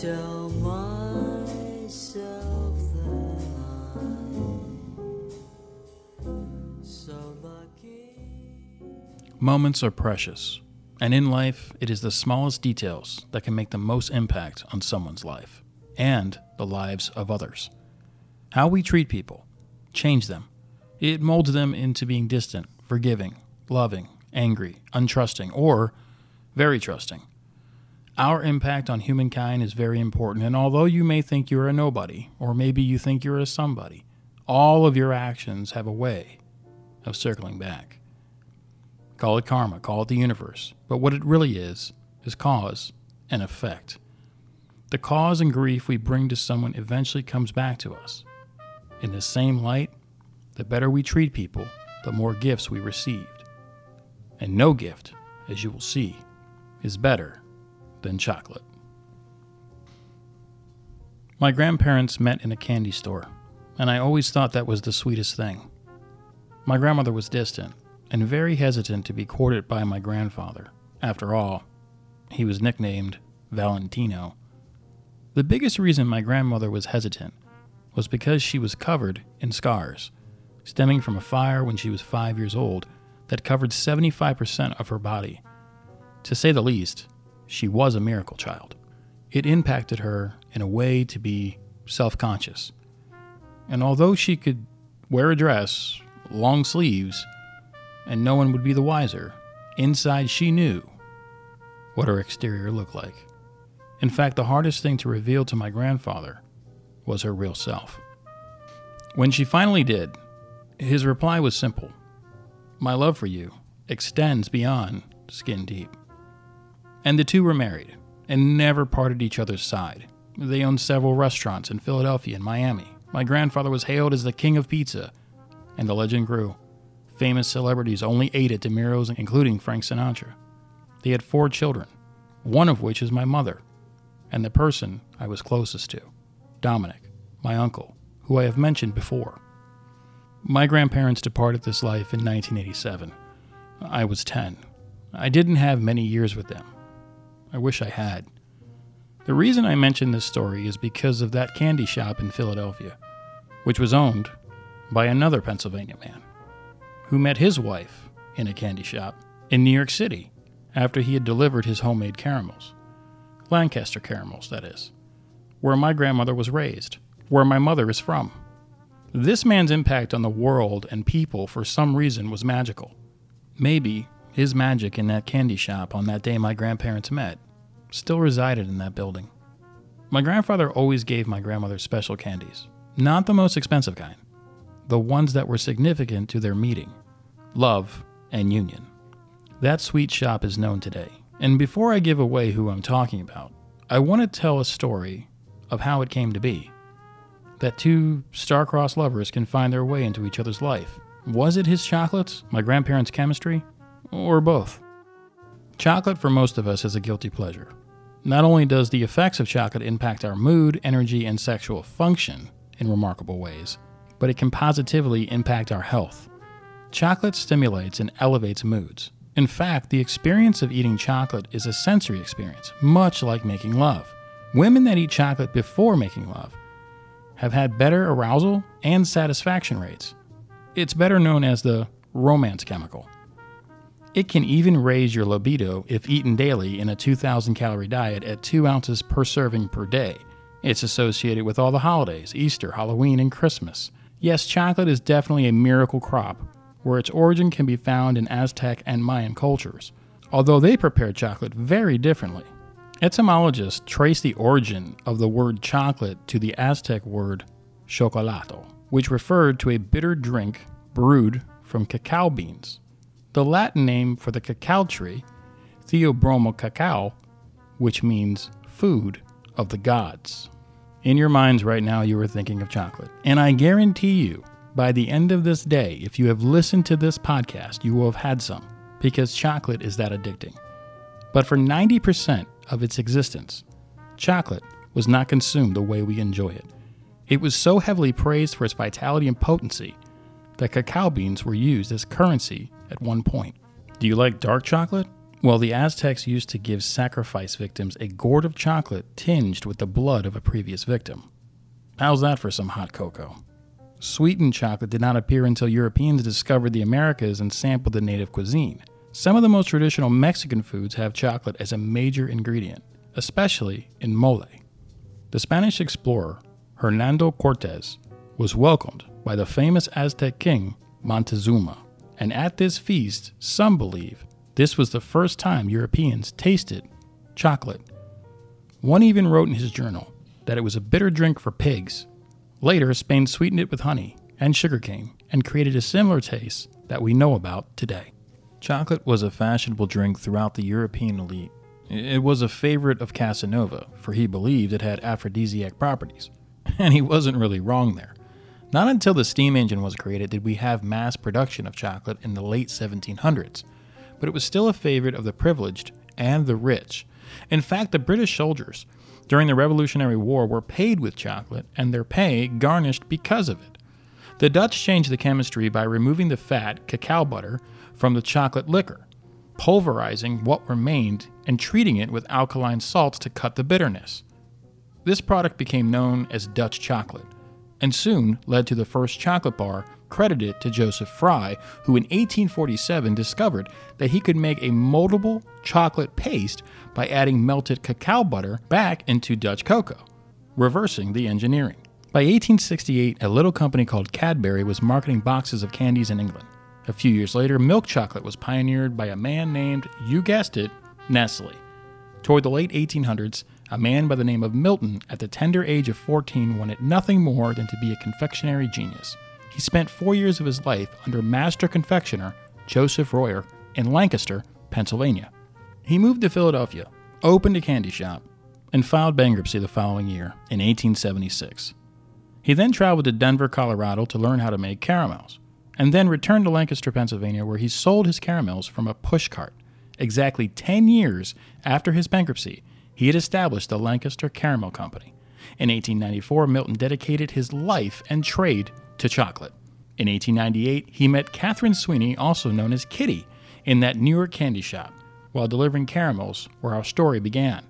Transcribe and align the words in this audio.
tell 0.00 0.48
myself 0.48 1.92
that 2.94 3.36
I'm 6.24 6.82
so 6.82 7.36
lucky. 7.42 8.16
Moments 9.38 9.82
are 9.82 9.90
precious, 9.90 10.62
and 11.02 11.12
in 11.12 11.30
life, 11.30 11.74
it 11.80 11.90
is 11.90 12.00
the 12.00 12.10
smallest 12.10 12.62
details 12.62 13.26
that 13.32 13.42
can 13.42 13.54
make 13.54 13.68
the 13.68 13.76
most 13.76 14.08
impact 14.08 14.64
on 14.72 14.80
someone's 14.80 15.22
life 15.22 15.62
and 15.98 16.38
the 16.56 16.64
lives 16.64 17.10
of 17.10 17.30
others. 17.30 17.68
How 18.52 18.68
we 18.68 18.82
treat 18.82 19.10
people, 19.10 19.44
change 19.92 20.28
them. 20.28 20.48
It 20.98 21.20
molds 21.20 21.52
them 21.52 21.74
into 21.74 22.06
being 22.06 22.26
distant, 22.26 22.68
forgiving, 22.88 23.36
loving, 23.68 24.08
angry, 24.32 24.76
untrusting, 24.94 25.50
or 25.52 25.92
very 26.56 26.78
trusting. 26.78 27.20
Our 28.20 28.42
impact 28.42 28.90
on 28.90 29.00
humankind 29.00 29.62
is 29.62 29.72
very 29.72 29.98
important, 29.98 30.44
and 30.44 30.54
although 30.54 30.84
you 30.84 31.04
may 31.04 31.22
think 31.22 31.50
you're 31.50 31.68
a 31.68 31.72
nobody, 31.72 32.28
or 32.38 32.52
maybe 32.52 32.82
you 32.82 32.98
think 32.98 33.24
you're 33.24 33.38
a 33.38 33.46
somebody, 33.46 34.04
all 34.46 34.84
of 34.84 34.94
your 34.94 35.10
actions 35.10 35.70
have 35.70 35.86
a 35.86 35.92
way 35.92 36.36
of 37.06 37.16
circling 37.16 37.58
back. 37.58 37.98
Call 39.16 39.38
it 39.38 39.46
karma, 39.46 39.80
call 39.80 40.02
it 40.02 40.08
the 40.08 40.16
universe, 40.16 40.74
but 40.86 40.98
what 40.98 41.14
it 41.14 41.24
really 41.24 41.56
is, 41.56 41.94
is 42.22 42.34
cause 42.34 42.92
and 43.30 43.42
effect. 43.42 43.96
The 44.90 44.98
cause 44.98 45.40
and 45.40 45.50
grief 45.50 45.88
we 45.88 45.96
bring 45.96 46.28
to 46.28 46.36
someone 46.36 46.74
eventually 46.74 47.22
comes 47.22 47.52
back 47.52 47.78
to 47.78 47.94
us. 47.94 48.22
In 49.00 49.12
the 49.12 49.22
same 49.22 49.62
light, 49.62 49.88
the 50.56 50.64
better 50.64 50.90
we 50.90 51.02
treat 51.02 51.32
people, 51.32 51.66
the 52.04 52.12
more 52.12 52.34
gifts 52.34 52.70
we 52.70 52.80
received. 52.80 53.44
And 54.38 54.58
no 54.58 54.74
gift, 54.74 55.14
as 55.48 55.64
you 55.64 55.70
will 55.70 55.80
see, 55.80 56.18
is 56.82 56.98
better 56.98 57.39
than 58.02 58.18
chocolate. 58.18 58.62
My 61.38 61.52
grandparents 61.52 62.20
met 62.20 62.44
in 62.44 62.52
a 62.52 62.56
candy 62.56 62.90
store, 62.90 63.26
and 63.78 63.90
I 63.90 63.98
always 63.98 64.30
thought 64.30 64.52
that 64.52 64.66
was 64.66 64.82
the 64.82 64.92
sweetest 64.92 65.36
thing. 65.36 65.70
My 66.66 66.76
grandmother 66.76 67.12
was 67.12 67.28
distant 67.28 67.74
and 68.10 68.24
very 68.26 68.56
hesitant 68.56 69.06
to 69.06 69.12
be 69.12 69.24
courted 69.24 69.66
by 69.66 69.84
my 69.84 69.98
grandfather. 69.98 70.68
After 71.00 71.34
all, 71.34 71.64
he 72.30 72.44
was 72.44 72.60
nicknamed 72.60 73.18
Valentino. 73.50 74.36
The 75.34 75.44
biggest 75.44 75.78
reason 75.78 76.06
my 76.06 76.20
grandmother 76.20 76.70
was 76.70 76.86
hesitant 76.86 77.32
was 77.94 78.08
because 78.08 78.42
she 78.42 78.58
was 78.58 78.74
covered 78.74 79.22
in 79.40 79.52
scars, 79.52 80.10
stemming 80.64 81.00
from 81.00 81.16
a 81.16 81.20
fire 81.20 81.64
when 81.64 81.76
she 81.76 81.90
was 81.90 82.00
five 82.00 82.38
years 82.38 82.54
old 82.54 82.86
that 83.28 83.44
covered 83.44 83.70
75% 83.70 84.78
of 84.78 84.88
her 84.88 84.98
body. 84.98 85.40
To 86.24 86.34
say 86.34 86.52
the 86.52 86.62
least, 86.62 87.06
she 87.50 87.66
was 87.66 87.96
a 87.96 88.00
miracle 88.00 88.36
child. 88.36 88.76
It 89.32 89.44
impacted 89.44 89.98
her 89.98 90.34
in 90.52 90.62
a 90.62 90.68
way 90.68 91.04
to 91.04 91.18
be 91.18 91.58
self 91.84 92.16
conscious. 92.16 92.70
And 93.68 93.82
although 93.82 94.14
she 94.14 94.36
could 94.36 94.64
wear 95.10 95.32
a 95.32 95.36
dress, 95.36 96.00
long 96.30 96.62
sleeves, 96.62 97.26
and 98.06 98.22
no 98.22 98.36
one 98.36 98.52
would 98.52 98.62
be 98.62 98.72
the 98.72 98.82
wiser, 98.82 99.34
inside 99.76 100.30
she 100.30 100.52
knew 100.52 100.88
what 101.96 102.06
her 102.06 102.20
exterior 102.20 102.70
looked 102.70 102.94
like. 102.94 103.14
In 104.00 104.10
fact, 104.10 104.36
the 104.36 104.44
hardest 104.44 104.80
thing 104.80 104.96
to 104.98 105.08
reveal 105.08 105.44
to 105.46 105.56
my 105.56 105.70
grandfather 105.70 106.42
was 107.04 107.22
her 107.22 107.34
real 107.34 107.54
self. 107.54 108.00
When 109.16 109.32
she 109.32 109.44
finally 109.44 109.82
did, 109.82 110.16
his 110.78 111.04
reply 111.04 111.40
was 111.40 111.56
simple 111.56 111.90
My 112.78 112.94
love 112.94 113.18
for 113.18 113.26
you 113.26 113.52
extends 113.88 114.48
beyond 114.48 115.02
skin 115.28 115.64
deep. 115.64 115.96
And 117.04 117.18
the 117.18 117.24
two 117.24 117.42
were 117.42 117.54
married 117.54 117.96
and 118.28 118.56
never 118.56 118.86
parted 118.86 119.22
each 119.22 119.38
other's 119.38 119.62
side. 119.62 120.06
They 120.38 120.62
owned 120.62 120.80
several 120.80 121.14
restaurants 121.14 121.70
in 121.70 121.80
Philadelphia 121.80 122.36
and 122.36 122.44
Miami. 122.44 122.88
My 123.12 123.24
grandfather 123.24 123.70
was 123.70 123.84
hailed 123.84 124.14
as 124.14 124.22
the 124.22 124.32
king 124.32 124.56
of 124.56 124.68
pizza, 124.68 125.12
and 125.76 125.88
the 125.88 125.94
legend 125.94 126.26
grew. 126.26 126.54
Famous 127.16 127.48
celebrities 127.48 128.02
only 128.02 128.30
ate 128.32 128.52
at 128.52 128.60
DeMiro's, 128.60 129.10
including 129.10 129.58
Frank 129.58 129.82
Sinatra. 129.84 130.34
They 131.02 131.10
had 131.10 131.22
four 131.22 131.48
children, 131.48 131.88
one 132.44 132.68
of 132.68 132.82
which 132.82 133.02
is 133.02 133.10
my 133.10 133.24
mother, 133.24 133.60
and 134.30 134.44
the 134.44 134.50
person 134.50 135.00
I 135.18 135.26
was 135.26 135.42
closest 135.42 135.90
to, 135.90 136.00
Dominic, 136.60 137.02
my 137.42 137.56
uncle, 137.56 137.96
who 138.22 138.38
I 138.38 138.44
have 138.44 138.56
mentioned 138.56 138.94
before. 138.94 139.40
My 140.42 140.66
grandparents 140.66 141.20
departed 141.20 141.62
this 141.62 141.82
life 141.82 142.14
in 142.14 142.24
1987. 142.24 143.12
I 143.82 144.04
was 144.04 144.24
10. 144.24 144.56
I 145.12 145.28
didn't 145.28 145.56
have 145.56 145.82
many 145.82 146.02
years 146.02 146.36
with 146.36 146.48
them. 146.48 146.64
I 147.52 147.58
wish 147.58 147.82
I 147.82 147.88
had. 147.88 148.26
The 149.24 149.34
reason 149.34 149.64
I 149.64 149.74
mention 149.74 150.10
this 150.10 150.24
story 150.24 150.66
is 150.66 150.76
because 150.76 151.20
of 151.20 151.32
that 151.32 151.54
candy 151.54 151.86
shop 151.86 152.20
in 152.20 152.30
Philadelphia, 152.30 152.96
which 153.64 153.78
was 153.78 153.92
owned 153.92 154.30
by 154.90 155.06
another 155.06 155.40
Pennsylvania 155.40 155.96
man 156.02 156.22
who 157.06 157.18
met 157.18 157.38
his 157.38 157.58
wife 157.58 158.08
in 158.36 158.46
a 158.46 158.54
candy 158.54 158.82
shop 158.82 159.14
in 159.50 159.64
New 159.64 159.70
York 159.70 159.90
City 159.90 160.30
after 160.74 161.00
he 161.00 161.14
had 161.14 161.24
delivered 161.24 161.64
his 161.64 161.80
homemade 161.80 162.16
caramels. 162.16 162.74
Lancaster 163.50 164.00
caramels, 164.00 164.48
that 164.50 164.64
is, 164.64 164.92
where 165.60 165.76
my 165.76 165.92
grandmother 165.92 166.34
was 166.34 166.50
raised, 166.50 166.98
where 167.28 167.44
my 167.44 167.58
mother 167.58 167.90
is 167.90 167.98
from. 167.98 168.32
This 169.12 169.44
man's 169.44 169.72
impact 169.72 170.14
on 170.14 170.22
the 170.22 170.28
world 170.30 170.86
and 170.90 171.04
people 171.04 171.48
for 171.48 171.64
some 171.64 171.96
reason 171.96 172.30
was 172.30 172.44
magical. 172.44 172.94
Maybe 173.58 174.08
his 174.32 174.54
magic 174.54 174.98
in 174.98 175.06
that 175.08 175.26
candy 175.26 175.56
shop 175.56 175.94
on 175.94 176.06
that 176.06 176.22
day 176.22 176.38
my 176.38 176.54
grandparents 176.54 177.10
met 177.10 177.38
still 177.90 178.20
resided 178.20 178.68
in 178.68 178.78
that 178.78 178.94
building. 178.94 179.28
My 180.10 180.22
grandfather 180.22 180.70
always 180.70 181.04
gave 181.04 181.26
my 181.26 181.40
grandmother 181.40 181.78
special 181.78 182.16
candies, 182.16 182.68
not 182.96 183.26
the 183.26 183.34
most 183.34 183.56
expensive 183.56 183.94
kind, 183.94 184.16
the 184.88 184.98
ones 184.98 185.32
that 185.32 185.48
were 185.48 185.58
significant 185.58 186.28
to 186.30 186.40
their 186.40 186.54
meeting 186.54 186.92
love 187.54 188.04
and 188.30 188.52
union. 188.52 188.86
That 189.60 189.80
sweet 189.80 190.10
shop 190.10 190.44
is 190.44 190.56
known 190.56 190.78
today. 190.80 191.08
And 191.40 191.58
before 191.58 191.92
I 191.92 191.98
give 191.98 192.20
away 192.20 192.52
who 192.52 192.70
I'm 192.70 192.82
talking 192.82 193.20
about, 193.20 193.52
I 193.88 193.98
want 193.98 194.22
to 194.22 194.40
tell 194.40 194.60
a 194.60 194.64
story 194.64 195.28
of 195.70 195.80
how 195.80 196.00
it 196.00 196.10
came 196.10 196.32
to 196.32 196.40
be. 196.40 196.70
That 197.58 197.76
two 197.76 198.22
star-crossed 198.32 198.96
lovers 198.96 199.30
can 199.30 199.46
find 199.46 199.72
their 199.72 199.84
way 199.84 200.04
into 200.04 200.26
each 200.26 200.38
other's 200.38 200.62
life. 200.62 200.98
Was 201.26 201.56
it 201.56 201.66
his 201.66 201.84
chocolates, 201.84 202.44
my 202.50 202.62
grandparents' 202.62 203.10
chemistry, 203.10 203.62
or 204.12 204.40
both? 204.40 204.80
Chocolate 205.78 206.18
for 206.18 206.30
most 206.30 206.58
of 206.58 206.68
us 206.68 206.84
is 206.84 206.94
a 206.94 207.00
guilty 207.00 207.30
pleasure. 207.30 207.72
Not 208.24 208.44
only 208.44 208.66
does 208.66 208.90
the 208.90 209.02
effects 209.02 209.40
of 209.40 209.48
chocolate 209.48 209.82
impact 209.82 210.24
our 210.24 210.36
mood, 210.36 210.78
energy, 210.84 211.24
and 211.24 211.40
sexual 211.40 211.82
function 211.82 212.50
in 212.78 212.90
remarkable 212.90 213.38
ways, 213.38 213.78
but 214.18 214.28
it 214.28 214.36
can 214.36 214.50
positively 214.50 215.30
impact 215.32 215.72
our 215.72 215.80
health. 215.80 216.28
Chocolate 216.90 217.34
stimulates 217.34 218.00
and 218.00 218.12
elevates 218.20 218.62
moods. 218.64 219.10
In 219.36 219.46
fact, 219.46 219.90
the 219.90 220.00
experience 220.00 220.60
of 220.60 220.72
eating 220.72 220.98
chocolate 220.98 221.48
is 221.52 221.64
a 221.64 221.72
sensory 221.72 222.20
experience, 222.20 222.72
much 222.82 223.22
like 223.22 223.44
making 223.44 223.78
love. 223.78 224.12
Women 224.54 224.84
that 224.84 224.98
eat 224.98 225.10
chocolate 225.10 225.52
before 225.52 225.96
making 225.96 226.28
love 226.28 226.52
have 227.36 227.52
had 227.52 227.78
better 227.78 228.10
arousal 228.10 228.62
and 228.82 229.08
satisfaction 229.08 229.80
rates. 229.80 230.14
It's 230.74 230.92
better 230.92 231.18
known 231.18 231.42
as 231.42 231.62
the 231.62 231.88
romance 232.12 232.64
chemical. 232.64 233.08
It 234.12 234.26
can 234.26 234.42
even 234.42 234.76
raise 234.76 235.14
your 235.14 235.24
libido 235.24 235.84
if 235.86 236.08
eaten 236.08 236.34
daily 236.34 236.80
in 236.80 236.88
a 236.88 236.96
2,000 236.96 237.54
calorie 237.54 237.86
diet 237.86 238.24
at 238.24 238.42
2 238.42 238.66
ounces 238.66 239.02
per 239.02 239.24
serving 239.24 239.68
per 239.68 239.86
day. 239.86 240.16
It's 240.64 240.82
associated 240.82 241.44
with 241.44 241.60
all 241.60 241.70
the 241.70 241.78
holidays 241.78 242.34
Easter, 242.34 242.72
Halloween, 242.72 243.20
and 243.20 243.30
Christmas. 243.30 243.92
Yes, 244.18 244.46
chocolate 244.46 244.88
is 244.88 244.98
definitely 244.98 245.46
a 245.46 245.52
miracle 245.52 246.00
crop, 246.00 246.42
where 246.82 246.98
its 246.98 247.08
origin 247.10 247.50
can 247.50 247.66
be 247.66 247.76
found 247.76 248.18
in 248.18 248.26
Aztec 248.28 248.82
and 248.84 249.04
Mayan 249.04 249.34
cultures, 249.34 249.92
although 250.32 250.58
they 250.58 250.76
prepared 250.76 251.14
chocolate 251.14 251.54
very 251.54 251.96
differently. 251.96 252.44
Etymologists 253.00 253.80
trace 253.86 254.20
the 254.20 254.34
origin 254.34 254.96
of 255.06 255.18
the 255.18 255.28
word 255.28 255.62
chocolate 255.62 256.18
to 256.26 256.38
the 256.40 256.54
Aztec 256.58 257.06
word 257.06 257.44
chocolato, 257.86 258.66
which 258.88 259.10
referred 259.10 259.60
to 259.60 259.70
a 259.70 259.78
bitter 259.78 260.16
drink 260.16 260.66
brewed 260.94 261.42
from 261.62 261.86
cacao 261.86 262.28
beans. 262.28 262.80
The 263.32 263.44
Latin 263.44 263.86
name 263.86 264.16
for 264.16 264.32
the 264.32 264.40
cacao 264.40 264.84
tree, 264.84 265.24
Theobroma 265.86 266.56
cacao, 266.56 267.14
which 267.78 268.02
means 268.02 268.50
food 268.66 269.22
of 269.56 269.68
the 269.68 269.78
gods. 269.78 270.50
In 271.04 271.16
your 271.16 271.28
minds 271.28 271.62
right 271.62 271.82
now, 271.82 272.02
you 272.02 272.18
are 272.18 272.26
thinking 272.26 272.60
of 272.60 272.68
chocolate. 272.68 273.10
And 273.24 273.38
I 273.38 273.52
guarantee 273.52 274.20
you, 274.20 274.42
by 274.74 274.90
the 274.90 275.08
end 275.08 275.30
of 275.30 275.44
this 275.44 275.64
day, 275.64 276.00
if 276.02 276.18
you 276.18 276.26
have 276.26 276.42
listened 276.42 276.86
to 276.86 276.96
this 276.96 277.18
podcast, 277.18 277.84
you 277.84 277.94
will 277.94 278.10
have 278.10 278.20
had 278.20 278.42
some, 278.42 278.66
because 279.00 279.32
chocolate 279.32 279.82
is 279.82 279.96
that 279.96 280.10
addicting. 280.10 280.56
But 281.32 281.46
for 281.46 281.56
90% 281.56 282.46
of 282.70 282.82
its 282.82 282.98
existence, 282.98 283.62
chocolate 284.16 284.64
was 284.94 285.06
not 285.06 285.28
consumed 285.28 285.76
the 285.76 285.82
way 285.82 286.02
we 286.02 286.18
enjoy 286.18 286.48
it. 286.48 286.66
It 287.28 287.40
was 287.40 287.54
so 287.54 287.78
heavily 287.78 288.12
praised 288.12 288.56
for 288.56 288.64
its 288.64 288.74
vitality 288.74 289.28
and 289.28 289.40
potency 289.40 289.94
that 290.60 290.72
cacao 290.72 291.08
beans 291.08 291.44
were 291.44 291.54
used 291.54 291.90
as 291.90 292.04
currency 292.04 292.70
at 292.90 293.00
one 293.00 293.22
point. 293.22 293.56
Do 293.98 294.06
you 294.06 294.14
like 294.14 294.40
dark 294.40 294.62
chocolate? 294.62 295.06
Well, 295.42 295.58
the 295.58 295.72
Aztecs 295.72 296.26
used 296.26 296.50
to 296.50 296.58
give 296.58 296.84
sacrifice 296.84 297.54
victims 297.54 297.96
a 297.98 298.08
gourd 298.08 298.44
of 298.44 298.54
chocolate 298.54 299.16
tinged 299.16 299.64
with 299.64 299.78
the 299.78 299.86
blood 299.86 300.26
of 300.26 300.36
a 300.36 300.40
previous 300.40 300.84
victim. 300.84 301.30
How's 301.98 302.20
that 302.20 302.38
for 302.38 302.50
some 302.50 302.68
hot 302.68 302.92
cocoa? 302.92 303.36
Sweetened 304.00 304.52
chocolate 304.52 304.90
did 304.90 305.00
not 305.00 305.16
appear 305.16 305.46
until 305.46 305.68
Europeans 305.68 306.22
discovered 306.22 306.74
the 306.74 306.82
Americas 306.82 307.40
and 307.40 307.52
sampled 307.52 307.94
the 307.94 308.02
native 308.02 308.30
cuisine. 308.30 308.82
Some 309.12 309.36
of 309.36 309.42
the 309.42 309.48
most 309.48 309.66
traditional 309.66 310.10
Mexican 310.10 310.62
foods 310.62 310.94
have 310.94 311.14
chocolate 311.14 311.56
as 311.58 311.72
a 311.72 311.78
major 311.78 312.28
ingredient, 312.28 312.84
especially 313.16 313.88
in 313.98 314.14
mole. 314.14 314.44
The 315.30 315.40
Spanish 315.40 315.80
explorer 315.80 316.42
Hernando 316.74 317.30
Cortes 317.30 317.98
was 318.36 318.54
welcomed 318.54 319.04
by 319.24 319.36
the 319.36 319.46
famous 319.46 319.88
Aztec 319.88 320.38
king 320.38 320.76
Montezuma, 321.02 321.78
and 322.18 322.32
at 322.32 322.56
this 322.56 322.78
feast, 322.78 323.32
some 323.38 323.78
believe 323.78 324.24
this 324.54 324.76
was 324.76 324.90
the 324.90 325.00
first 325.00 325.38
time 325.38 325.70
Europeans 325.70 326.32
tasted 326.32 326.86
chocolate. 327.34 327.80
One 328.80 329.02
even 329.02 329.28
wrote 329.28 329.48
in 329.48 329.54
his 329.54 329.70
journal 329.70 330.12
that 330.46 330.58
it 330.58 330.62
was 330.62 330.76
a 330.76 330.80
bitter 330.80 331.10
drink 331.10 331.38
for 331.38 331.50
pigs. 331.50 332.06
Later, 332.60 332.92
Spain 332.92 333.26
sweetened 333.26 333.60
it 333.60 333.70
with 333.70 333.80
honey 333.80 334.16
and 334.38 334.54
sugarcane 334.54 335.12
and 335.30 335.44
created 335.44 335.76
a 335.76 335.80
similar 335.80 336.20
taste 336.20 336.68
that 336.88 337.02
we 337.02 337.14
know 337.14 337.34
about 337.34 337.76
today. 337.76 338.12
Chocolate 338.60 339.06
was 339.06 339.22
a 339.22 339.30
fashionable 339.30 339.86
drink 339.86 340.18
throughout 340.18 340.54
the 340.54 340.64
European 340.64 341.20
elite. 341.20 341.50
It 341.88 342.22
was 342.22 342.42
a 342.42 342.48
favorite 342.48 343.00
of 343.00 343.14
Casanova, 343.14 343.86
for 343.96 344.12
he 344.12 344.26
believed 344.26 344.72
it 344.72 344.82
had 344.82 345.02
aphrodisiac 345.02 345.78
properties. 345.78 346.30
And 346.78 346.92
he 346.94 347.00
wasn't 347.00 347.38
really 347.38 347.58
wrong 347.58 347.94
there. 347.94 348.14
Not 348.72 348.86
until 348.86 349.14
the 349.14 349.24
steam 349.24 349.56
engine 349.56 349.82
was 349.82 349.96
created 349.96 350.30
did 350.30 350.44
we 350.44 350.54
have 350.54 350.84
mass 350.84 351.16
production 351.16 351.66
of 351.66 351.74
chocolate 351.74 352.18
in 352.22 352.34
the 352.34 352.42
late 352.42 352.68
1700s, 352.68 353.64
but 354.20 354.28
it 354.28 354.32
was 354.32 354.44
still 354.44 354.68
a 354.68 354.72
favorite 354.72 355.16
of 355.16 355.24
the 355.24 355.32
privileged 355.32 355.90
and 356.16 356.46
the 356.46 356.54
rich. 356.54 357.04
In 357.50 357.62
fact, 357.62 357.90
the 357.90 357.98
British 357.98 358.36
soldiers 358.36 358.86
during 359.26 359.48
the 359.48 359.56
Revolutionary 359.56 360.16
War 360.16 360.46
were 360.46 360.62
paid 360.62 361.00
with 361.00 361.16
chocolate 361.16 361.66
and 361.76 361.92
their 361.92 362.04
pay 362.04 362.46
garnished 362.46 363.08
because 363.08 363.48
of 363.48 363.60
it. 363.60 363.78
The 364.38 364.48
Dutch 364.48 364.80
changed 364.80 365.10
the 365.10 365.16
chemistry 365.16 365.68
by 365.68 365.82
removing 365.82 366.28
the 366.28 366.36
fat, 366.36 366.86
cacao 366.86 367.24
butter, 367.24 367.60
from 367.94 368.14
the 368.14 368.22
chocolate 368.22 368.68
liquor, 368.68 369.06
pulverizing 369.58 370.44
what 370.44 370.68
remained 370.68 371.26
and 371.46 371.58
treating 371.58 371.96
it 371.96 372.10
with 372.10 372.24
alkaline 372.30 372.80
salts 372.80 373.18
to 373.18 373.30
cut 373.30 373.56
the 373.56 373.64
bitterness. 373.64 374.22
This 375.04 375.20
product 375.20 375.58
became 375.58 375.90
known 375.90 376.28
as 376.30 376.46
Dutch 376.46 376.80
chocolate 376.80 377.26
and 377.80 377.94
soon 377.94 378.38
led 378.46 378.66
to 378.66 378.74
the 378.74 378.84
first 378.84 379.18
chocolate 379.18 379.56
bar 379.56 379.84
credited 380.08 380.60
to 380.60 380.70
Joseph 380.70 381.08
Fry, 381.08 381.56
who 381.84 381.96
in 381.96 382.02
1847 382.04 383.14
discovered 383.14 383.68
that 383.98 384.10
he 384.10 384.20
could 384.20 384.36
make 384.36 384.58
a 384.58 384.70
moldable 384.70 385.42
chocolate 385.62 386.14
paste 386.16 386.62
by 386.94 387.06
adding 387.06 387.44
melted 387.46 387.82
cacao 387.82 388.24
butter 388.24 388.60
back 388.68 389.04
into 389.08 389.36
Dutch 389.36 389.64
cocoa, 389.64 390.04
reversing 390.56 391.12
the 391.12 391.26
engineering. 391.26 391.76
By 392.12 392.20
1868, 392.20 393.22
a 393.22 393.28
little 393.28 393.52
company 393.52 393.84
called 393.84 394.12
Cadbury 394.12 394.64
was 394.64 394.82
marketing 394.82 395.20
boxes 395.20 395.62
of 395.62 395.70
candies 395.70 396.10
in 396.10 396.18
England. 396.18 396.46
A 396.88 396.92
few 396.92 397.12
years 397.12 397.36
later, 397.36 397.58
milk 397.58 397.86
chocolate 397.86 398.24
was 398.24 398.34
pioneered 398.34 398.96
by 398.96 399.06
a 399.06 399.16
man 399.16 399.52
named, 399.52 399.88
you 400.06 400.20
guessed 400.20 400.56
it, 400.56 400.72
Nestle. 401.08 401.52
Toward 402.24 402.42
the 402.42 402.50
late 402.50 402.72
1800s, 402.72 403.44
a 403.70 403.78
man 403.78 404.08
by 404.08 404.16
the 404.16 404.24
name 404.24 404.42
of 404.42 404.54
Milton, 404.54 405.00
at 405.08 405.20
the 405.20 405.28
tender 405.28 405.62
age 405.64 405.88
of 405.88 405.96
14, 405.96 406.58
wanted 406.58 406.80
nothing 406.80 407.20
more 407.20 407.54
than 407.54 407.68
to 407.68 407.76
be 407.80 407.92
a 407.92 408.02
confectionery 408.02 408.66
genius. 408.66 409.16
He 409.52 409.60
spent 409.60 409.88
four 409.88 410.14
years 410.14 410.40
of 410.40 410.46
his 410.46 410.64
life 410.66 410.94
under 411.06 411.22
master 411.22 411.68
confectioner 411.68 412.34
Joseph 412.66 413.12
Royer 413.12 413.44
in 413.74 413.92
Lancaster, 413.92 414.44
Pennsylvania. 414.70 415.30
He 415.82 415.98
moved 415.98 416.20
to 416.22 416.30
Philadelphia, 416.30 416.88
opened 417.22 417.56
a 417.56 417.60
candy 417.60 417.90
shop, 417.90 418.22
and 418.72 418.86
filed 418.86 419.16
bankruptcy 419.16 419.58
the 419.58 419.68
following 419.68 420.06
year, 420.06 420.34
in 420.50 420.60
1876. 420.60 421.74
He 422.42 422.54
then 422.54 422.72
traveled 422.72 423.04
to 423.04 423.12
Denver, 423.12 423.48
Colorado 423.48 424.04
to 424.06 424.18
learn 424.18 424.38
how 424.38 424.50
to 424.50 424.58
make 424.58 424.80
caramels, 424.80 425.38
and 425.78 425.92
then 425.92 426.08
returned 426.08 426.44
to 426.44 426.50
Lancaster, 426.50 426.92
Pennsylvania, 426.92 427.44
where 427.44 427.58
he 427.58 427.68
sold 427.68 428.06
his 428.06 428.20
caramels 428.20 428.66
from 428.66 428.86
a 428.86 428.94
pushcart. 428.94 429.50
Exactly 429.98 430.48
10 430.48 430.88
years 430.88 431.34
after 431.64 431.92
his 431.92 432.08
bankruptcy, 432.08 432.62
he 433.00 433.06
had 433.06 433.16
established 433.16 433.70
the 433.70 433.78
Lancaster 433.78 434.28
Caramel 434.28 434.70
Company. 434.70 435.14
In 435.58 435.70
1894, 435.70 436.46
Milton 436.46 436.74
dedicated 436.74 437.30
his 437.30 437.50
life 437.50 438.02
and 438.10 438.22
trade 438.22 438.70
to 438.98 439.08
chocolate. 439.08 439.54
In 439.96 440.06
1898, 440.06 440.86
he 440.92 441.08
met 441.08 441.32
Catherine 441.32 441.72
Sweeney, 441.72 442.14
also 442.14 442.50
known 442.50 442.74
as 442.74 442.84
Kitty, 442.84 443.26
in 443.64 443.80
that 443.80 443.96
New 443.96 444.14
York 444.14 444.32
candy 444.32 444.60
shop 444.60 444.92
while 445.32 445.48
delivering 445.48 445.86
caramels 445.86 446.46
where 446.60 446.74
our 446.74 446.84
story 446.84 447.20
began. 447.20 447.64